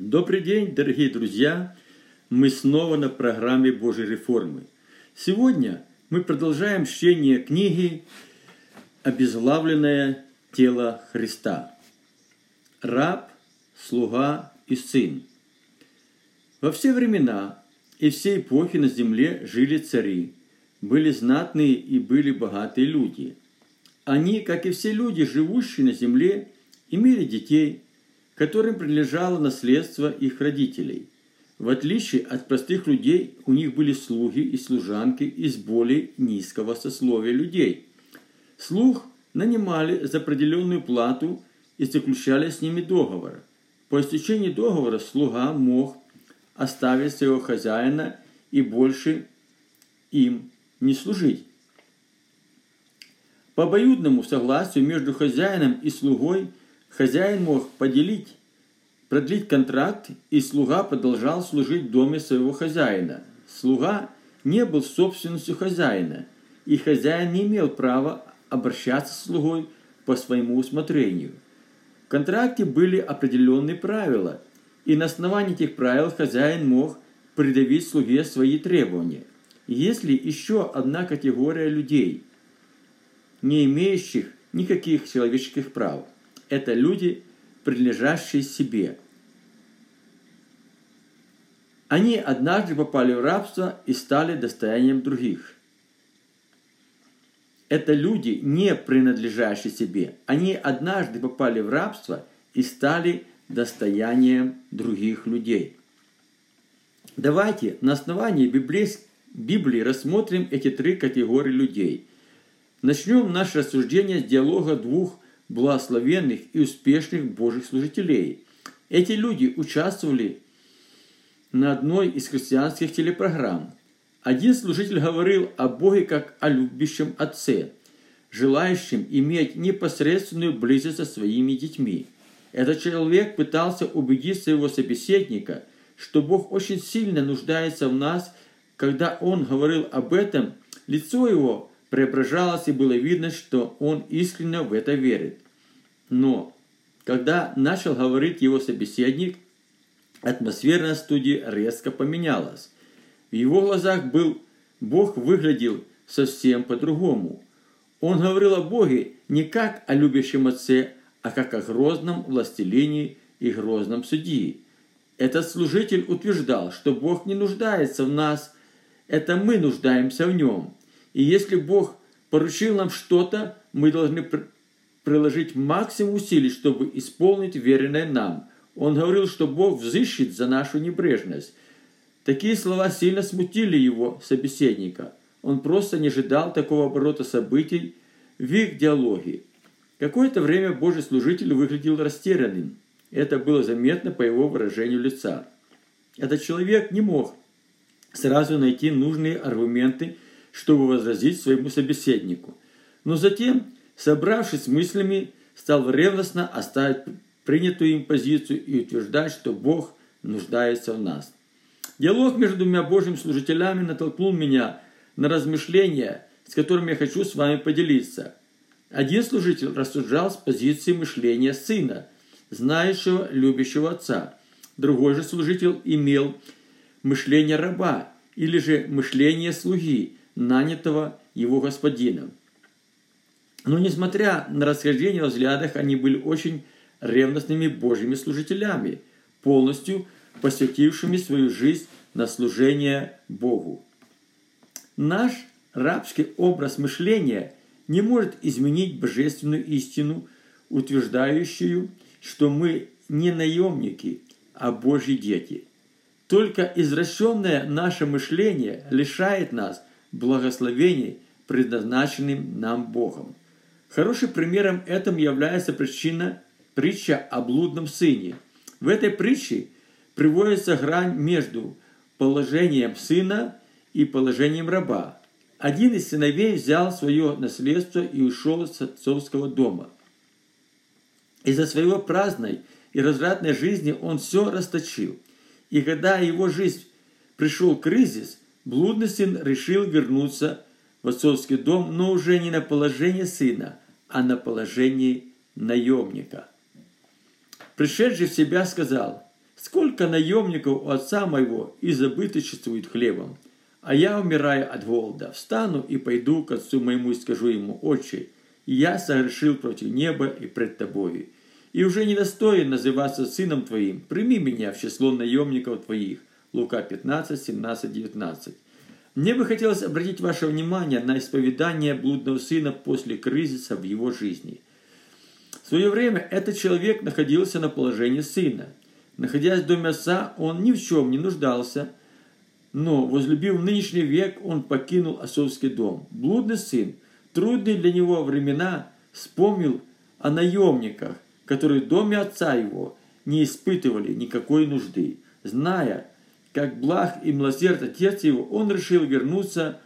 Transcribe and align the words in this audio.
Добрый 0.00 0.40
день, 0.40 0.74
дорогие 0.74 1.10
друзья! 1.10 1.76
Мы 2.30 2.48
снова 2.48 2.96
на 2.96 3.10
программе 3.10 3.70
Божьей 3.70 4.06
реформы. 4.06 4.62
Сегодня 5.14 5.84
мы 6.08 6.24
продолжаем 6.24 6.86
чтение 6.86 7.40
книги 7.40 8.02
«Обезглавленное 9.02 10.24
тело 10.52 11.04
Христа». 11.12 11.76
Раб, 12.80 13.30
слуга 13.76 14.54
и 14.66 14.74
сын. 14.74 15.22
Во 16.62 16.72
все 16.72 16.94
времена 16.94 17.62
и 17.98 18.08
все 18.08 18.40
эпохи 18.40 18.78
на 18.78 18.88
земле 18.88 19.42
жили 19.44 19.76
цари, 19.76 20.32
были 20.80 21.10
знатные 21.10 21.74
и 21.74 21.98
были 21.98 22.30
богатые 22.30 22.86
люди. 22.86 23.36
Они, 24.06 24.40
как 24.40 24.64
и 24.64 24.70
все 24.70 24.92
люди, 24.92 25.26
живущие 25.26 25.84
на 25.84 25.92
земле, 25.92 26.48
имели 26.88 27.26
детей– 27.26 27.82
которым 28.40 28.76
принадлежало 28.76 29.38
наследство 29.38 30.10
их 30.10 30.40
родителей. 30.40 31.10
В 31.58 31.68
отличие 31.68 32.22
от 32.22 32.48
простых 32.48 32.86
людей, 32.86 33.34
у 33.44 33.52
них 33.52 33.74
были 33.74 33.92
слуги 33.92 34.40
и 34.40 34.56
служанки 34.56 35.24
из 35.24 35.56
более 35.58 36.08
низкого 36.16 36.74
сословия 36.74 37.34
людей. 37.34 37.84
Слуг 38.56 39.04
нанимали 39.34 40.06
за 40.06 40.16
определенную 40.16 40.80
плату 40.80 41.42
и 41.76 41.84
заключали 41.84 42.48
с 42.48 42.62
ними 42.62 42.80
договор. 42.80 43.42
По 43.90 44.00
истечении 44.00 44.48
договора 44.48 44.98
слуга 44.98 45.52
мог 45.52 45.98
оставить 46.54 47.14
своего 47.14 47.40
хозяина 47.40 48.16
и 48.52 48.62
больше 48.62 49.26
им 50.12 50.50
не 50.80 50.94
служить. 50.94 51.44
По 53.54 53.64
обоюдному 53.64 54.22
согласию 54.22 54.86
между 54.86 55.12
хозяином 55.12 55.78
и 55.82 55.90
слугой– 55.90 56.48
Хозяин 56.90 57.44
мог 57.44 57.70
поделить, 57.72 58.36
продлить 59.08 59.48
контракт, 59.48 60.10
и 60.30 60.40
слуга 60.40 60.82
продолжал 60.82 61.42
служить 61.42 61.84
в 61.84 61.90
доме 61.90 62.18
своего 62.18 62.52
хозяина. 62.52 63.22
Слуга 63.48 64.10
не 64.44 64.64
был 64.64 64.82
собственностью 64.82 65.56
хозяина, 65.56 66.26
и 66.66 66.76
хозяин 66.76 67.32
не 67.32 67.46
имел 67.46 67.68
права 67.68 68.24
обращаться 68.48 69.14
с 69.14 69.24
слугой 69.24 69.68
по 70.04 70.16
своему 70.16 70.58
усмотрению. 70.58 71.32
В 72.06 72.08
контракте 72.08 72.64
были 72.64 72.98
определенные 72.98 73.76
правила, 73.76 74.42
и 74.84 74.96
на 74.96 75.04
основании 75.04 75.52
этих 75.52 75.76
правил 75.76 76.10
хозяин 76.10 76.68
мог 76.68 76.98
предъявить 77.36 77.88
слуге 77.88 78.24
свои 78.24 78.58
требования. 78.58 79.22
Если 79.68 80.12
еще 80.12 80.68
одна 80.68 81.04
категория 81.04 81.68
людей, 81.68 82.24
не 83.42 83.64
имеющих 83.66 84.32
никаких 84.52 85.08
человеческих 85.08 85.72
прав– 85.72 86.04
это 86.50 86.74
люди, 86.74 87.22
принадлежащие 87.64 88.42
себе. 88.42 88.98
Они 91.88 92.16
однажды 92.16 92.74
попали 92.74 93.14
в 93.14 93.20
рабство 93.20 93.80
и 93.86 93.94
стали 93.94 94.36
достоянием 94.36 95.02
других. 95.02 95.54
Это 97.68 97.92
люди, 97.92 98.40
не 98.42 98.74
принадлежащие 98.74 99.72
себе. 99.72 100.16
Они 100.26 100.54
однажды 100.54 101.20
попали 101.20 101.60
в 101.60 101.68
рабство 101.68 102.26
и 102.52 102.62
стали 102.62 103.24
достоянием 103.48 104.56
других 104.70 105.26
людей. 105.26 105.76
Давайте 107.16 107.76
на 107.80 107.92
основании 107.92 108.46
Библии 108.46 109.80
рассмотрим 109.80 110.48
эти 110.50 110.70
три 110.70 110.96
категории 110.96 111.52
людей. 111.52 112.06
Начнем 112.82 113.32
наше 113.32 113.58
рассуждение 113.58 114.20
с 114.20 114.24
диалога 114.24 114.74
двух 114.74 115.20
благословенных 115.50 116.40
и 116.52 116.60
успешных 116.60 117.24
Божьих 117.32 117.66
служителей. 117.66 118.44
Эти 118.88 119.12
люди 119.12 119.52
участвовали 119.56 120.38
на 121.52 121.72
одной 121.72 122.08
из 122.08 122.28
христианских 122.28 122.92
телепрограмм. 122.92 123.74
Один 124.22 124.54
служитель 124.54 125.00
говорил 125.00 125.50
о 125.56 125.68
Боге 125.68 126.02
как 126.02 126.36
о 126.40 126.48
любящем 126.48 127.14
отце, 127.18 127.70
желающем 128.30 129.06
иметь 129.10 129.56
непосредственную 129.56 130.52
близость 130.52 130.98
со 130.98 131.04
своими 131.04 131.52
детьми. 131.54 132.06
Этот 132.52 132.80
человек 132.80 133.36
пытался 133.36 133.86
убедить 133.86 134.42
своего 134.42 134.68
собеседника, 134.68 135.64
что 135.96 136.22
Бог 136.22 136.52
очень 136.52 136.80
сильно 136.80 137.24
нуждается 137.24 137.88
в 137.88 137.94
нас. 137.94 138.32
Когда 138.76 139.18
он 139.20 139.44
говорил 139.44 139.86
об 139.90 140.14
этом, 140.14 140.54
лицо 140.86 141.26
его 141.26 141.70
преображалось, 141.90 142.68
и 142.68 142.72
было 142.72 142.92
видно, 142.92 143.30
что 143.30 143.76
он 143.80 144.04
искренне 144.08 144.62
в 144.62 144.72
это 144.72 144.94
верит. 144.94 145.38
Но 146.10 146.54
когда 147.04 147.54
начал 147.56 147.94
говорить 147.94 148.42
его 148.42 148.60
собеседник, 148.60 149.38
атмосфера 150.20 150.88
на 150.88 150.94
студии 150.94 151.42
резко 151.46 151.90
поменялась. 151.90 152.70
В 153.30 153.34
его 153.34 153.62
глазах 153.62 154.06
был 154.12 154.42
Бог 154.80 155.16
выглядел 155.16 155.84
совсем 156.06 156.64
по-другому. 156.64 157.42
Он 158.00 158.20
говорил 158.20 158.54
о 158.54 158.62
Боге 158.62 159.12
не 159.28 159.44
как 159.44 159.82
о 159.86 159.94
любящем 159.94 160.46
отце, 160.46 160.92
а 161.22 161.30
как 161.30 161.54
о 161.54 161.60
грозном 161.60 162.24
властелине 162.24 163.16
и 163.38 163.50
грозном 163.50 164.04
судьи. 164.04 164.60
Этот 165.16 165.48
служитель 165.48 166.04
утверждал, 166.08 166.72
что 166.72 166.94
Бог 166.94 167.26
не 167.26 167.34
нуждается 167.34 168.04
в 168.04 168.08
нас, 168.08 168.54
это 169.06 169.36
мы 169.36 169.58
нуждаемся 169.58 170.26
в 170.26 170.34
нем. 170.34 170.74
И 171.12 171.22
если 171.22 171.56
Бог 171.56 171.96
поручил 172.30 172.76
нам 172.76 172.90
что-то, 172.90 173.58
мы 173.72 173.92
должны 173.92 174.22
приложить 175.04 175.54
максимум 175.54 176.14
усилий, 176.14 176.50
чтобы 176.50 176.90
исполнить 176.94 177.56
веренное 177.56 178.10
нам. 178.10 178.48
Он 178.76 178.94
говорил, 178.94 179.26
что 179.26 179.46
Бог 179.46 179.80
взыщет 179.80 180.34
за 180.34 180.46
нашу 180.46 180.78
небрежность. 180.78 181.54
Такие 182.24 182.56
слова 182.56 182.90
сильно 182.90 183.22
смутили 183.22 183.76
его 183.76 184.20
собеседника. 184.22 185.14
Он 185.42 185.60
просто 185.60 185.98
не 185.98 186.08
ожидал 186.08 186.52
такого 186.52 186.86
оборота 186.86 187.24
событий 187.24 187.94
в 188.38 188.52
их 188.52 188.78
диалоге. 188.78 189.42
Какое-то 189.98 190.40
время 190.40 190.72
Божий 190.72 191.02
служитель 191.02 191.52
выглядел 191.54 191.96
растерянным. 191.96 192.76
Это 193.10 193.38
было 193.38 193.62
заметно 193.62 194.10
по 194.10 194.22
его 194.22 194.48
выражению 194.48 195.00
лица. 195.00 195.48
Этот 196.16 196.42
человек 196.42 196.90
не 196.90 197.00
мог 197.00 197.34
сразу 198.12 198.58
найти 198.58 198.90
нужные 198.90 199.36
аргументы, 199.36 200.16
чтобы 200.52 200.86
возразить 200.86 201.40
своему 201.40 201.70
собеседнику. 201.70 202.56
Но 203.04 203.16
затем 203.16 203.66
собравшись 204.00 204.66
мыслями, 204.66 205.32
стал 205.54 205.90
ревностно 205.90 206.46
оставить 206.46 207.02
принятую 207.44 207.90
им 207.90 208.04
позицию 208.04 208.64
и 208.64 208.80
утверждать, 208.80 209.32
что 209.32 209.52
Бог 209.52 209.94
нуждается 210.22 210.94
в 210.94 211.00
нас. 211.00 211.32
Диалог 211.98 212.38
между 212.38 212.58
двумя 212.58 212.82
Божьими 212.82 213.16
служителями 213.16 213.82
натолкнул 213.82 214.32
меня 214.32 214.80
на 215.16 215.28
размышления, 215.28 216.26
с 216.46 216.54
которыми 216.54 216.90
я 216.90 216.96
хочу 216.96 217.24
с 217.24 217.34
вами 217.34 217.56
поделиться. 217.56 218.34
Один 218.90 219.22
служитель 219.22 219.74
рассуждал 219.74 220.30
с 220.30 220.36
позиции 220.36 220.92
мышления 220.92 221.52
сына, 221.52 222.06
знающего, 222.48 223.28
любящего 223.30 223.90
отца. 223.90 224.34
Другой 224.78 225.14
же 225.14 225.22
служитель 225.22 225.80
имел 225.84 226.36
мышление 227.02 227.56
раба 227.56 228.08
или 228.34 228.58
же 228.58 228.86
мышление 228.88 229.52
слуги, 229.52 230.16
нанятого 230.34 231.18
его 231.34 231.60
господином. 231.60 232.32
Но 233.64 233.78
несмотря 233.78 234.46
на 234.48 234.64
расхождение 234.66 235.22
в 235.24 235.28
взглядах, 235.28 235.76
они 235.76 235.96
были 235.96 236.20
очень 236.20 236.62
ревностными 237.00 237.68
Божьими 237.68 238.14
служителями, 238.14 239.00
полностью 239.42 240.06
посвятившими 240.40 241.16
свою 241.16 241.50
жизнь 241.50 241.86
на 242.14 242.26
служение 242.26 243.18
Богу. 243.28 243.82
Наш 244.96 245.32
рабский 245.72 246.28
образ 246.36 246.78
мышления 246.78 247.54
не 247.88 248.02
может 248.02 248.36
изменить 248.42 248.98
божественную 248.98 249.64
истину, 249.66 250.26
утверждающую, 250.68 251.88
что 252.20 252.48
мы 252.48 252.88
не 253.08 253.32
наемники, 253.32 254.20
а 254.54 254.72
Божьи 254.72 255.16
дети. 255.16 255.64
Только 256.28 256.72
извращенное 256.76 257.64
наше 257.64 258.06
мышление 258.06 258.84
лишает 258.90 259.52
нас 259.52 259.82
благословений, 260.12 261.18
предназначенным 261.46 262.60
нам 262.60 262.92
Богом. 262.92 263.34
Хорошим 263.90 264.32
примером 264.32 264.82
этому 264.86 265.18
является 265.18 265.72
причина 265.72 266.42
притча 266.74 267.16
о 267.16 267.40
блудном 267.40 267.88
сыне. 267.88 268.36
В 268.78 268.88
этой 268.88 269.10
притче 269.10 269.66
приводится 270.14 270.76
грань 270.76 271.16
между 271.16 271.76
положением 272.16 272.94
сына 272.94 273.56
и 273.92 274.04
положением 274.04 274.68
раба. 274.68 275.20
Один 275.58 275.92
из 275.92 276.08
сыновей 276.08 276.54
взял 276.54 276.92
свое 276.92 277.36
наследство 277.36 278.00
и 278.00 278.22
ушел 278.22 278.66
с 278.66 278.80
отцовского 278.80 279.48
дома. 279.48 279.90
Из-за 281.44 281.66
своего 281.66 281.98
праздной 281.98 282.60
и 282.92 283.00
развратной 283.00 283.54
жизни 283.54 283.94
он 284.00 284.18
все 284.18 284.50
расточил. 284.50 285.18
И 285.68 285.82
когда 285.82 286.18
его 286.18 286.48
жизнь 286.48 286.84
пришел 287.36 287.76
кризис, 287.76 288.38
блудный 288.64 289.08
сын 289.08 289.38
решил 289.42 289.82
вернуться 289.84 290.64
в 291.02 291.08
отцовский 291.08 291.56
дом, 291.56 291.96
но 291.96 292.12
уже 292.12 292.38
не 292.38 292.50
на 292.50 292.60
положение 292.60 293.26
сына, 293.26 293.78
а 294.08 294.22
на 294.22 294.36
положении 294.36 295.32
наемника. 295.54 296.48
Пришедший 297.76 298.26
в 298.26 298.32
себя 298.32 298.66
сказал, 298.66 299.30
Сколько 299.62 300.08
наемников 300.08 300.84
у 300.84 300.88
отца 300.88 301.26
моего 301.26 301.76
и 301.82 301.92
забыточествует 301.92 302.86
хлебом. 302.86 303.36
А 303.82 303.94
я 303.94 304.18
умираю 304.18 304.72
от 304.72 304.86
голода. 304.86 305.32
Встану 305.32 305.84
и 305.86 305.98
пойду 305.98 306.44
к 306.44 306.52
отцу 306.52 306.80
моему 306.80 307.10
и 307.10 307.14
скажу 307.14 307.48
ему, 307.48 307.78
«Отче, 307.82 308.30
я 308.64 308.98
согрешил 308.98 309.56
против 309.56 309.88
неба 309.88 310.28
и 310.28 310.46
пред 310.46 310.78
тобою, 310.78 311.26
и 311.74 311.84
уже 311.84 312.06
недостоин 312.06 312.70
называться 312.70 313.26
сыном 313.26 313.62
твоим. 313.62 314.00
Прими 314.00 314.38
меня 314.38 314.72
в 314.72 314.80
число 314.80 315.12
наемников 315.12 315.84
твоих». 315.84 316.20
Лука 316.54 316.80
15, 316.80 317.38
17, 317.38 317.92
19. 317.92 318.54
Мне 319.14 319.34
бы 319.34 319.44
хотелось 319.44 319.82
обратить 319.82 320.20
ваше 320.20 320.46
внимание 320.46 321.00
на 321.00 321.18
исповедание 321.18 321.94
блудного 321.94 322.38
сына 322.38 322.72
после 322.72 323.16
кризиса 323.16 323.76
в 323.76 323.82
его 323.82 324.12
жизни. 324.12 324.60
В 325.62 325.68
свое 325.68 325.90
время 325.90 326.26
этот 326.30 326.56
человек 326.56 327.02
находился 327.02 327.60
на 327.60 327.68
положении 327.68 328.20
сына– 328.20 328.68
Находясь 329.20 329.64
в 329.64 329.66
доме 329.66 329.90
отца, 329.90 330.32
он 330.38 330.62
ни 330.62 330.72
в 330.72 330.80
чем 330.80 331.10
не 331.10 331.18
нуждался, 331.18 331.90
но, 332.72 333.04
возлюбив 333.04 333.60
нынешний 333.60 334.00
век, 334.00 334.38
он 334.42 334.62
покинул 334.62 335.20
отцовский 335.20 335.68
дом. 335.68 336.06
Блудный 336.10 336.56
сын, 336.56 336.94
трудные 337.34 337.76
для 337.76 337.92
него 337.92 338.24
времена, 338.24 338.90
вспомнил 339.12 339.82
о 340.20 340.30
наемниках, 340.30 341.16
которые 341.44 341.82
в 341.82 341.88
доме 341.88 342.16
отца 342.16 342.54
его 342.54 342.96
не 343.26 343.44
испытывали 343.44 344.14
никакой 344.14 344.66
нужды. 344.66 345.18
Зная, 345.44 346.09
как 346.52 346.80
благ 346.80 347.20
и 347.24 347.32
милосерд 347.32 347.82
отец 347.82 348.24
его, 348.24 348.44
он 348.44 348.70
решил 348.70 349.04
вернуться 349.04 349.80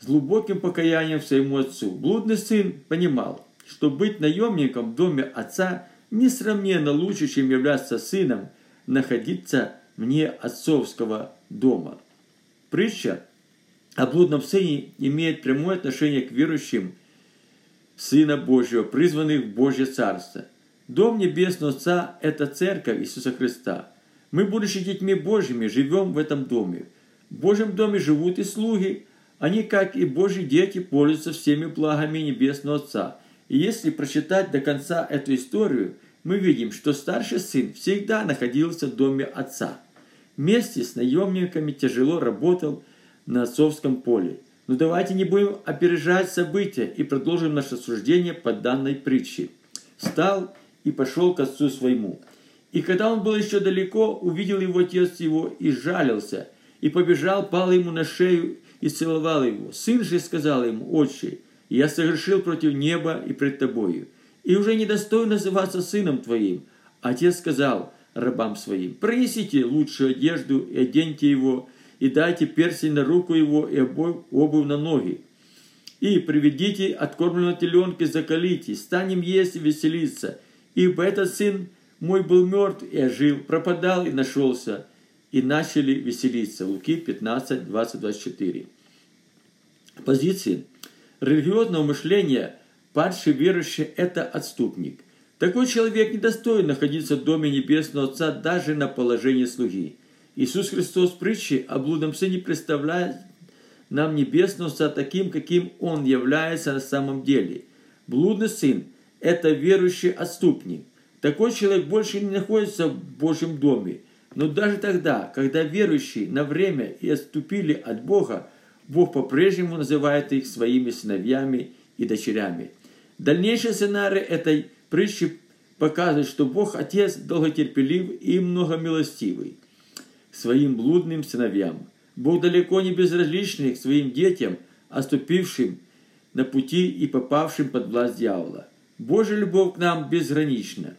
с 0.00 0.06
глубоким 0.06 0.60
покаянием 0.60 1.20
своему 1.20 1.58
отцу. 1.58 1.90
Блудный 1.90 2.36
сын 2.36 2.74
понимал, 2.88 3.46
что 3.66 3.90
быть 3.90 4.20
наемником 4.20 4.92
в 4.92 4.94
доме 4.96 5.22
отца 5.22 5.88
несравненно 6.10 6.90
лучше, 6.92 7.28
чем 7.28 7.48
являться 7.48 7.98
сыном, 7.98 8.48
находиться 8.86 9.72
вне 9.96 10.28
отцовского 10.28 11.32
дома. 11.48 11.98
Притча 12.70 13.24
о 13.94 14.06
блудном 14.06 14.42
сыне 14.42 14.90
имеет 14.98 15.42
прямое 15.42 15.76
отношение 15.76 16.22
к 16.22 16.32
верующим 16.32 16.94
Сына 17.96 18.36
Божьего, 18.36 18.82
призванных 18.82 19.44
в 19.44 19.54
Божье 19.54 19.86
Царство. 19.86 20.46
Дом 20.88 21.18
Небесного 21.18 21.72
Отца– 21.72 22.18
это 22.22 22.46
Церковь 22.46 22.98
Иисуса 22.98 23.32
Христа. 23.32 23.90
Мы, 24.34 24.46
будучи 24.46 24.82
детьми 24.82 25.14
Божьими, 25.14 25.68
живем 25.68 26.12
в 26.12 26.18
этом 26.18 26.46
доме. 26.46 26.86
В 27.30 27.36
Божьем 27.36 27.76
доме 27.76 28.00
живут 28.00 28.40
и 28.40 28.42
слуги. 28.42 29.06
Они, 29.38 29.62
как 29.62 29.94
и 29.94 30.04
Божьи 30.04 30.42
дети, 30.42 30.80
пользуются 30.80 31.32
всеми 31.32 31.66
благами 31.66 32.18
Небесного 32.18 32.78
Отца. 32.78 33.16
И 33.48 33.56
если 33.56 33.90
прочитать 33.90 34.50
до 34.50 34.60
конца 34.60 35.06
эту 35.08 35.36
историю, 35.36 35.94
мы 36.24 36.38
видим, 36.38 36.72
что 36.72 36.92
старший 36.92 37.38
сын 37.38 37.74
всегда 37.74 38.24
находился 38.24 38.88
в 38.88 38.96
доме 38.96 39.24
отца. 39.24 39.80
Вместе 40.36 40.82
с 40.82 40.96
наемниками 40.96 41.70
тяжело 41.70 42.18
работал 42.18 42.82
на 43.26 43.44
отцовском 43.44 44.02
поле. 44.02 44.40
Но 44.66 44.74
давайте 44.74 45.14
не 45.14 45.22
будем 45.22 45.58
опережать 45.64 46.28
события 46.28 46.86
и 46.86 47.04
продолжим 47.04 47.54
наше 47.54 47.76
суждение 47.76 48.34
по 48.34 48.52
данной 48.52 48.96
притче. 48.96 49.50
Встал 49.96 50.52
и 50.82 50.90
пошел 50.90 51.34
к 51.36 51.38
отцу 51.38 51.70
своему. 51.70 52.18
И 52.74 52.82
когда 52.82 53.12
он 53.12 53.22
был 53.22 53.36
еще 53.36 53.60
далеко, 53.60 54.16
увидел 54.16 54.60
его 54.60 54.80
отец 54.80 55.20
его 55.20 55.54
и 55.60 55.70
жалился, 55.70 56.48
и 56.80 56.88
побежал, 56.88 57.48
пал 57.48 57.70
ему 57.70 57.92
на 57.92 58.02
шею 58.02 58.56
и 58.80 58.88
целовал 58.88 59.44
его. 59.44 59.70
Сын 59.70 60.02
же 60.02 60.18
сказал 60.18 60.64
ему, 60.64 60.92
«Отче, 60.92 61.38
я 61.68 61.88
согрешил 61.88 62.42
против 62.42 62.74
неба 62.74 63.22
и 63.24 63.32
пред 63.32 63.60
тобою, 63.60 64.08
и 64.42 64.56
уже 64.56 64.74
недостоин 64.74 65.28
называться 65.28 65.82
сыном 65.82 66.18
твоим. 66.18 66.64
Отец 67.00 67.38
сказал 67.38 67.94
рабам 68.12 68.56
своим, 68.56 68.94
принесите 68.94 69.64
лучшую 69.64 70.10
одежду 70.10 70.58
и 70.58 70.76
оденьте 70.76 71.30
его, 71.30 71.68
и 72.00 72.08
дайте 72.08 72.44
перстень 72.44 72.94
на 72.94 73.04
руку 73.04 73.34
его 73.34 73.68
и 73.68 73.78
обувь 73.78 74.66
на 74.66 74.78
ноги. 74.78 75.20
И 76.00 76.18
приведите 76.18 76.92
откормленного 76.92 77.56
теленка, 77.56 78.04
закалите, 78.06 78.74
станем 78.74 79.20
есть 79.20 79.54
и 79.54 79.60
веселиться. 79.60 80.40
Ибо 80.74 81.04
этот 81.04 81.32
сын 81.32 81.68
мой 82.00 82.22
был 82.22 82.46
мертв 82.46 82.84
и 82.90 83.00
ожил, 83.00 83.38
пропадал 83.38 84.06
и 84.06 84.10
нашелся. 84.10 84.86
И 85.32 85.42
начали 85.42 85.92
веселиться. 85.92 86.64
Луки 86.64 86.94
15, 86.96 87.66
20, 87.66 88.00
24. 88.00 88.66
Позиции 90.04 90.64
религиозного 91.20 91.82
мышления– 91.82 92.56
Падший 92.94 93.32
верующий– 93.32 93.88
это 93.96 94.22
отступник. 94.22 95.00
Такой 95.40 95.66
человек 95.66 96.12
не 96.12 96.18
достоин 96.18 96.68
находиться 96.68 97.16
в 97.16 97.24
Доме 97.24 97.50
Небесного 97.50 98.08
Отца 98.08 98.30
даже 98.30 98.76
на 98.76 98.86
положении 98.86 99.46
слуги. 99.46 99.96
Иисус 100.36 100.70
Христос 100.70 101.10
в 101.10 101.18
притче 101.18 101.64
о 101.68 101.80
блудном 101.80 102.14
сыне 102.14 102.38
представляет 102.38 103.16
нам 103.90 104.14
Небесного 104.14 104.70
Отца 104.70 104.88
таким, 104.88 105.30
каким 105.30 105.72
Он 105.80 106.04
является 106.04 106.72
на 106.72 106.78
самом 106.78 107.24
деле. 107.24 107.64
Блудный 108.06 108.48
сын– 108.48 108.84
это 109.20 109.50
верующий 109.50 110.12
отступник. 110.12 110.84
Такой 111.24 111.52
человек 111.52 111.86
больше 111.86 112.20
не 112.20 112.30
находится 112.30 112.86
в 112.86 113.02
Божьем 113.02 113.56
доме. 113.58 114.00
Но 114.34 114.48
даже 114.48 114.76
тогда, 114.76 115.32
когда 115.34 115.62
верующие 115.62 116.28
на 116.28 116.44
время 116.44 116.94
и 117.00 117.08
отступили 117.08 117.72
от 117.72 118.04
Бога, 118.04 118.46
Бог 118.88 119.14
по-прежнему 119.14 119.78
называет 119.78 120.32
их 120.32 120.46
своими 120.46 120.90
сыновьями 120.90 121.70
и 121.96 122.04
дочерями– 122.04 122.70
Дальнейший 123.18 123.72
сценарий 123.72 124.20
этой 124.20 124.66
притчи 124.90 125.38
показывает, 125.78 126.26
что 126.26 126.46
Бог 126.46 126.74
Отец 126.74 127.16
долготерпелив 127.16 128.20
и 128.20 128.40
многомилостивый 128.40 129.56
своим 130.32 130.76
блудным 130.76 131.22
сыновьям. 131.22 131.86
Бог 132.16 132.40
далеко 132.40 132.80
не 132.80 132.92
безразличный 132.92 133.74
к 133.74 133.78
своим 133.78 134.10
детям, 134.10 134.58
оступившим 134.88 135.78
на 136.32 136.44
пути 136.44 136.88
и 136.88 137.06
попавшим 137.06 137.68
под 137.68 137.88
власть 137.88 138.18
дьявола. 138.18 138.68
Божья 138.98 139.36
любовь 139.36 139.74
к 139.74 139.78
нам 139.78 140.08
безгранична. 140.08 140.96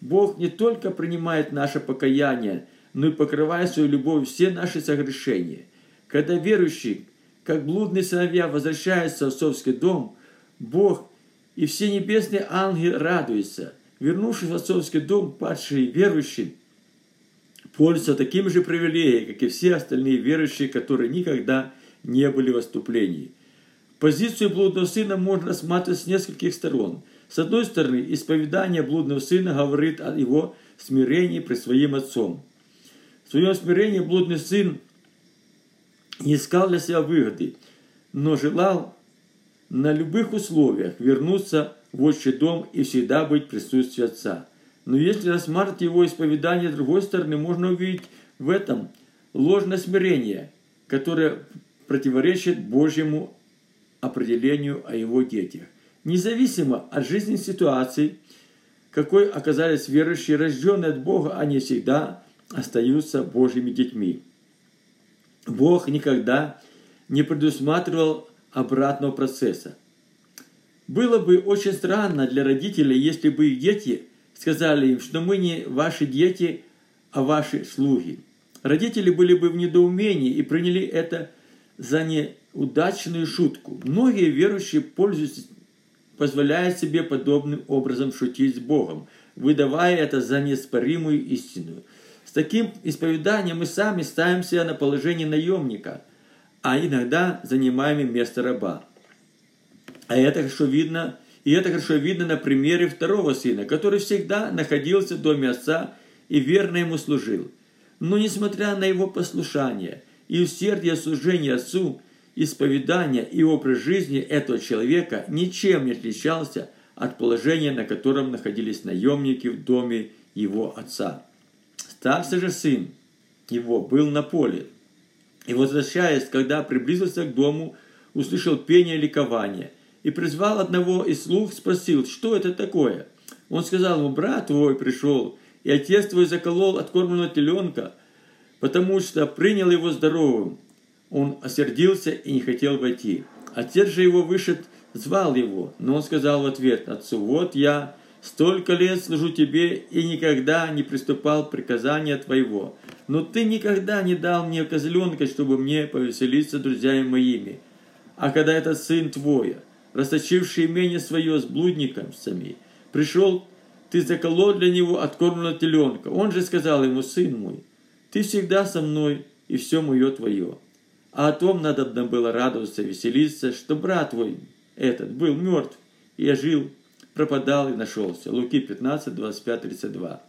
Бог 0.00 0.38
не 0.38 0.48
только 0.48 0.90
принимает 0.90 1.52
наше 1.52 1.80
покаяние, 1.80 2.66
но 2.92 3.08
и 3.08 3.12
покрывает 3.12 3.70
свою 3.70 3.88
любовь 3.88 4.28
все 4.28 4.50
наши 4.50 4.80
согрешения. 4.80 5.66
Когда 6.08 6.34
верующий, 6.34 7.06
как 7.44 7.64
блудные 7.64 8.02
сыновья, 8.02 8.48
возвращаются 8.48 9.26
в 9.26 9.28
отцовский 9.28 9.72
дом, 9.72 10.16
Бог 10.58 11.10
и 11.56 11.66
все 11.66 11.90
небесные 11.90 12.46
ангелы 12.48 12.98
радуются. 12.98 13.74
Вернувшись 13.98 14.50
в 14.50 14.54
отцовский 14.54 15.00
дом, 15.00 15.32
падшие 15.32 15.86
верующие 15.86 16.52
пользуются 17.76 18.14
таким 18.14 18.48
же 18.48 18.62
привилегией, 18.62 19.26
как 19.26 19.42
и 19.42 19.48
все 19.48 19.74
остальные 19.74 20.16
верующие, 20.16 20.68
которые 20.68 21.10
никогда 21.10 21.72
не 22.02 22.30
были 22.30 22.50
в 22.50 22.54
выступлении. 22.54 23.32
Позицию 23.98 24.50
блудного 24.50 24.86
сына 24.86 25.16
можно 25.16 25.48
рассматривать 25.48 26.00
с 26.00 26.06
нескольких 26.06 26.54
сторон. 26.54 27.02
С 27.28 27.38
одной 27.38 27.64
стороны, 27.64 28.04
исповедание 28.08 28.82
блудного 28.82 29.18
сына 29.18 29.54
говорит 29.54 30.00
о 30.00 30.16
его 30.16 30.54
смирении 30.78 31.40
при 31.40 31.54
своим 31.54 31.94
отцом. 31.94 32.42
В 33.24 33.30
своем 33.30 33.54
смирении 33.54 34.00
блудный 34.00 34.38
сын 34.38 34.78
не 36.20 36.36
искал 36.36 36.68
для 36.68 36.78
себя 36.78 37.00
выгоды, 37.00 37.56
но 38.12 38.36
желал 38.36 38.96
на 39.68 39.92
любых 39.92 40.32
условиях 40.32 40.94
вернуться 41.00 41.76
в 41.92 42.02
отчий 42.04 42.32
дом 42.32 42.68
и 42.72 42.82
всегда 42.84 43.24
быть 43.24 43.46
в 43.46 43.48
присутствии 43.48 44.04
Отца. 44.04 44.48
Но 44.84 44.96
если 44.96 45.30
рассматривать 45.30 45.80
его 45.80 46.06
исповедание 46.06 46.70
с 46.70 46.74
другой 46.74 47.02
стороны, 47.02 47.36
можно 47.36 47.70
увидеть 47.72 48.02
в 48.38 48.50
этом 48.50 48.90
ложное 49.34 49.78
смирение, 49.78 50.52
которое 50.86 51.40
противоречит 51.88 52.60
Божьему 52.60 53.34
определению 54.00 54.84
о 54.86 54.94
его 54.94 55.22
детях. 55.22 55.64
Независимо 56.06 56.84
от 56.92 57.04
жизненной 57.04 57.36
ситуации, 57.36 58.18
какой 58.92 59.28
оказались 59.28 59.88
верующие, 59.88 60.36
рожденные 60.36 60.92
от 60.92 61.02
Бога, 61.02 61.36
они 61.36 61.58
всегда 61.58 62.22
остаются 62.50 63.24
Божьими 63.24 63.72
детьми. 63.72 64.22
Бог 65.48 65.88
никогда 65.88 66.60
не 67.08 67.24
предусматривал 67.24 68.28
обратного 68.52 69.10
процесса. 69.10 69.76
Было 70.86 71.18
бы 71.18 71.38
очень 71.38 71.72
странно 71.72 72.28
для 72.28 72.44
родителей, 72.44 72.96
если 72.96 73.28
бы 73.28 73.50
их 73.50 73.58
дети 73.58 74.02
сказали 74.34 74.92
им, 74.92 75.00
что 75.00 75.20
мы 75.20 75.38
не 75.38 75.64
ваши 75.66 76.06
дети, 76.06 76.62
а 77.10 77.24
ваши 77.24 77.64
слуги. 77.64 78.20
Родители 78.62 79.10
были 79.10 79.34
бы 79.34 79.48
в 79.48 79.56
недоумении 79.56 80.30
и 80.30 80.42
приняли 80.42 80.82
это 80.82 81.32
за 81.78 82.04
неудачную 82.04 83.26
шутку. 83.26 83.80
Многие 83.82 84.30
верующие 84.30 84.82
пользуются, 84.82 85.42
позволяют 86.16 86.78
себе 86.78 87.02
подобным 87.02 87.62
образом 87.68 88.12
шутить 88.12 88.56
с 88.56 88.58
Богом, 88.58 89.08
выдавая 89.34 89.96
это 89.96 90.20
за 90.20 90.40
неоспоримую 90.40 91.24
истину. 91.24 91.82
С 92.24 92.32
таким 92.32 92.72
исповеданием 92.82 93.58
мы 93.58 93.66
сами 93.66 94.02
ставим 94.02 94.42
себя 94.42 94.64
на 94.64 94.74
положение 94.74 95.26
наемника– 95.26 96.02
а 96.66 96.80
иногда 96.80 97.40
занимаем 97.44 98.12
место 98.12 98.42
раба. 98.42 98.84
А 100.08 100.16
это 100.16 100.40
хорошо 100.40 100.64
видно, 100.64 101.16
и 101.44 101.52
это 101.52 101.68
хорошо 101.70 101.94
видно 101.94 102.26
на 102.26 102.36
примере 102.36 102.88
второго 102.88 103.34
сына, 103.34 103.64
который 103.66 104.00
всегда 104.00 104.50
находился 104.50 105.14
в 105.14 105.22
доме 105.22 105.50
отца 105.50 105.94
и 106.28 106.40
верно 106.40 106.78
ему 106.78 106.98
служил. 106.98 107.52
Но 108.00 108.18
несмотря 108.18 108.74
на 108.74 108.82
его 108.84 109.06
послушание 109.06 110.02
и 110.26 110.42
усердие 110.42 110.96
служения 110.96 111.54
отцу, 111.54 112.02
исповедание 112.36 113.26
и 113.28 113.42
образ 113.42 113.78
жизни 113.78 114.20
этого 114.20 114.60
человека 114.60 115.24
ничем 115.28 115.86
не 115.86 115.92
отличался 115.92 116.70
от 116.94 117.18
положения, 117.18 117.72
на 117.72 117.84
котором 117.84 118.30
находились 118.30 118.84
наемники 118.84 119.48
в 119.48 119.64
доме 119.64 120.10
его 120.34 120.78
отца. 120.78 121.24
Старший 121.76 122.38
же 122.38 122.50
сын 122.50 122.88
его 123.48 123.80
был 123.80 124.06
на 124.10 124.22
поле. 124.22 124.66
И 125.46 125.54
возвращаясь, 125.54 126.28
когда 126.28 126.62
приблизился 126.62 127.24
к 127.24 127.34
дому, 127.34 127.76
услышал 128.14 128.56
пение 128.56 128.96
ликования 128.96 129.72
и 130.02 130.10
призвал 130.10 130.60
одного 130.60 131.04
из 131.04 131.24
слуг, 131.24 131.52
спросил, 131.52 132.06
что 132.06 132.36
это 132.36 132.52
такое. 132.52 133.06
Он 133.48 133.64
сказал 133.64 133.98
ему, 133.98 134.10
брат 134.10 134.48
твой 134.48 134.76
пришел, 134.76 135.38
и 135.64 135.70
отец 135.70 136.06
твой 136.06 136.26
заколол 136.26 136.78
откормленного 136.78 137.28
теленка, 137.28 137.94
потому 138.60 139.00
что 139.00 139.26
принял 139.26 139.70
его 139.70 139.90
здоровым. 139.90 140.58
Он 141.10 141.38
осердился 141.42 142.10
и 142.10 142.32
не 142.32 142.40
хотел 142.40 142.78
войти. 142.78 143.24
Отец 143.54 143.88
же 143.88 144.02
его 144.02 144.22
вышед, 144.22 144.64
звал 144.92 145.34
его, 145.34 145.72
но 145.78 145.96
он 145.96 146.02
сказал 146.02 146.42
в 146.42 146.46
ответ, 146.46 146.88
отцу, 146.88 147.18
вот 147.18 147.54
я 147.54 147.96
столько 148.20 148.72
лет 148.74 149.02
служу 149.02 149.30
тебе 149.30 149.76
и 149.76 150.02
никогда 150.02 150.68
не 150.68 150.82
приступал 150.82 151.48
приказания 151.48 152.16
твоего. 152.18 152.76
Но 153.06 153.22
ты 153.22 153.44
никогда 153.44 154.02
не 154.02 154.14
дал 154.14 154.46
мне 154.46 154.64
козленка, 154.64 155.26
чтобы 155.26 155.58
мне 155.58 155.86
повеселиться 155.86 156.58
друзьями 156.58 157.08
моими. 157.08 157.60
А 158.16 158.30
когда 158.30 158.52
этот 158.52 158.78
сын 158.78 159.10
твой, 159.10 159.56
расточивший 159.92 160.66
имение 160.66 160.98
свое 160.98 161.38
с 161.38 161.44
блудниками, 161.44 162.56
пришел, 162.92 163.46
ты 163.90 164.02
заколол 164.02 164.54
для 164.54 164.70
него 164.70 165.00
откормленного 165.00 165.58
теленка. 165.58 166.08
Он 166.08 166.32
же 166.32 166.42
сказал 166.42 166.82
ему, 166.82 167.02
сын 167.02 167.38
мой, 167.38 167.62
ты 168.10 168.22
всегда 168.22 168.64
со 168.64 168.82
мной, 168.82 169.24
и 169.48 169.56
все 169.56 169.80
мое 169.80 170.10
твое. 170.10 170.58
А 171.16 171.28
о 171.28 171.32
том 171.32 171.62
надо 171.62 171.86
было 171.86 172.30
радоваться, 172.30 172.82
веселиться, 172.82 173.50
что 173.54 173.74
брат 173.74 174.10
твой 174.10 174.36
этот 174.76 175.12
был 175.12 175.34
мертв, 175.34 175.78
и 176.18 176.30
жил, 176.34 176.70
пропадал 177.14 177.72
и 177.72 177.74
нашелся. 177.74 178.30
Луки 178.30 178.60
15, 178.60 179.14
25, 179.14 179.62
32. 179.62 180.22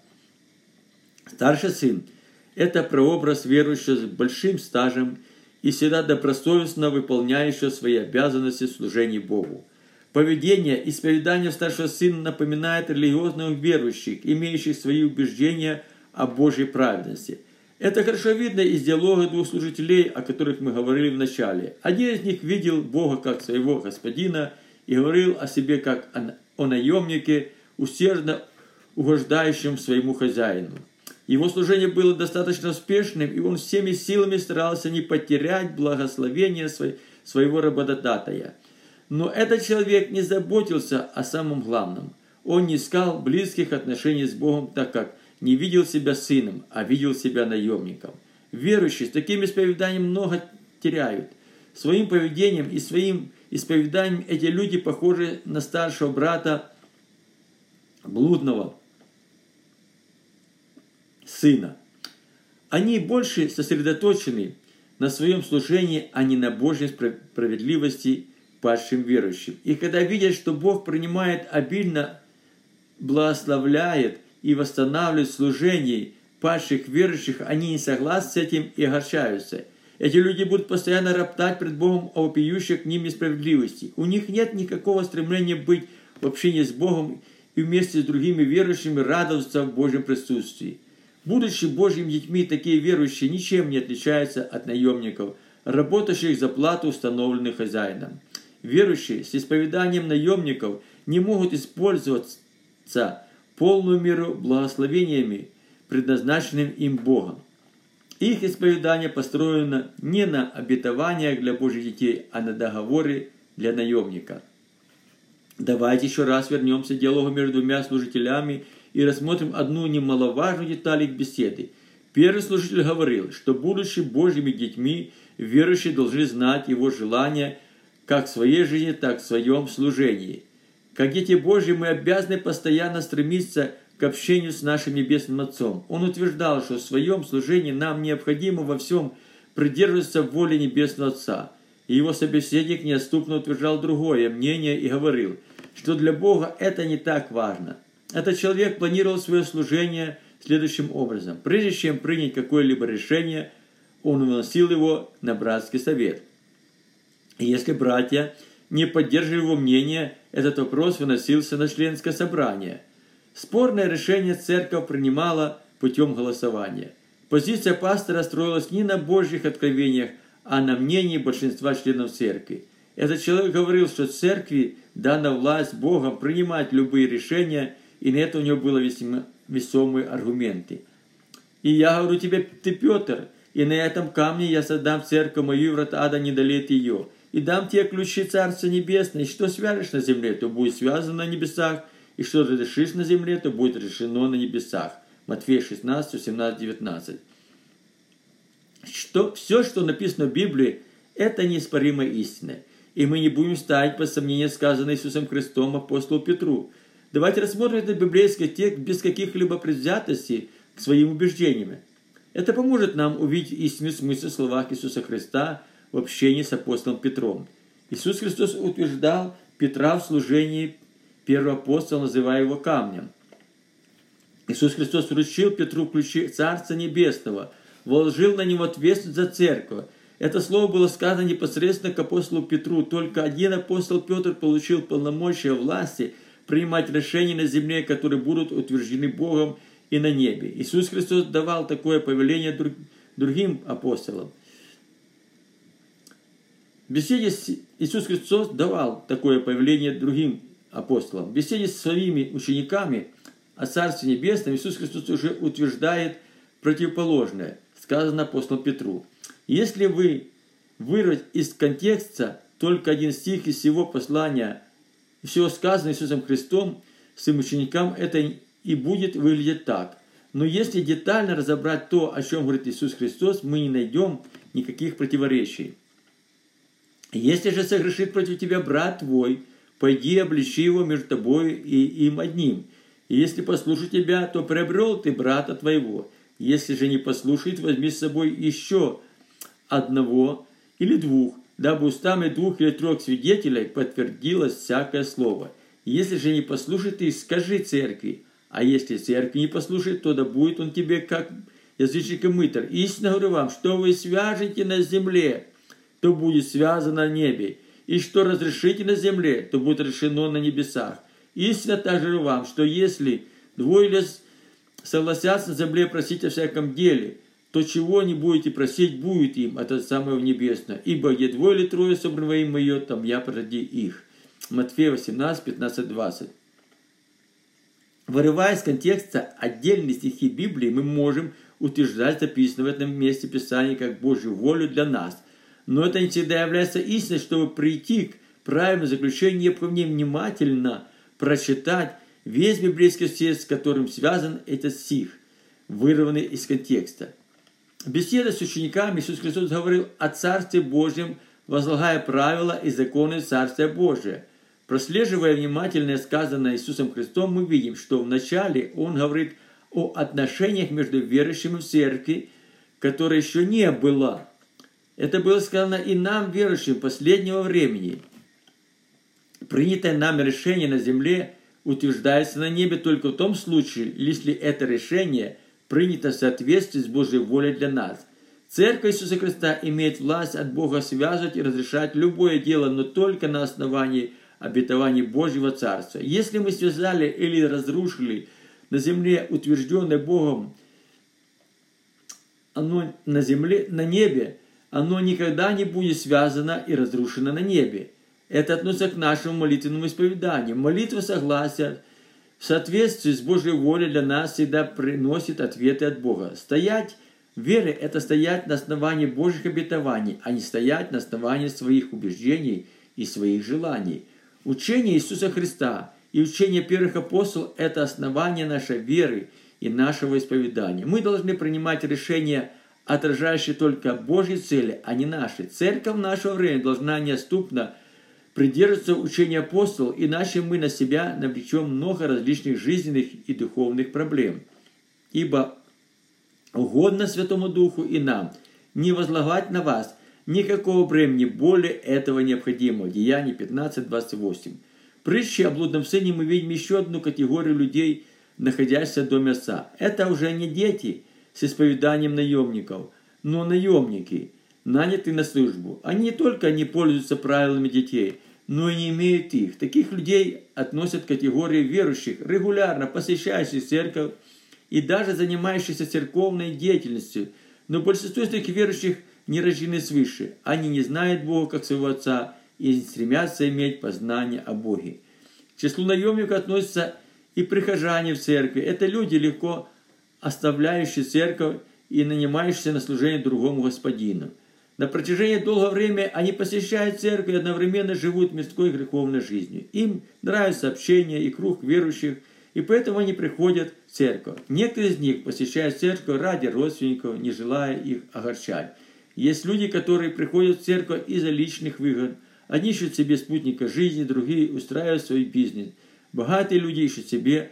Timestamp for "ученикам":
267.39-267.95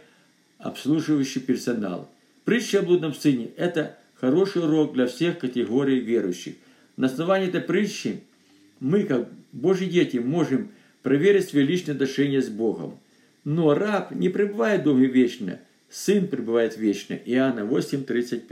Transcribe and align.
обслуживающий 0.58 1.40
персонал. 1.40 2.08
Притча 2.46 2.78
о 2.78 2.82
блудном 2.82 3.12
сыне– 3.12 3.50
это 3.56 3.98
хороший 4.14 4.62
урок 4.62 4.94
для 4.94 5.08
всех 5.08 5.40
категорий 5.40 5.98
верующих. 5.98 6.54
На 6.96 7.08
основании 7.08 7.48
этой 7.48 7.60
притчи 7.60 8.20
мы, 8.78 9.02
как 9.02 9.28
Божьи 9.50 9.86
дети, 9.86 10.18
можем 10.18 10.70
проверить 11.02 11.48
свои 11.48 11.64
личные 11.64 11.94
отношения 11.94 12.40
с 12.40 12.48
Богом. 12.48 13.00
Но 13.42 13.74
раб 13.74 14.12
не 14.12 14.28
пребывает 14.28 14.82
в 14.82 14.84
доме 14.84 15.06
вечно. 15.08 15.58
Сын 15.90 16.28
пребывает 16.28 16.76
вечно. 16.76 17.14
Иоанна 17.14 17.64
8, 17.64 18.04
35. 18.04 18.48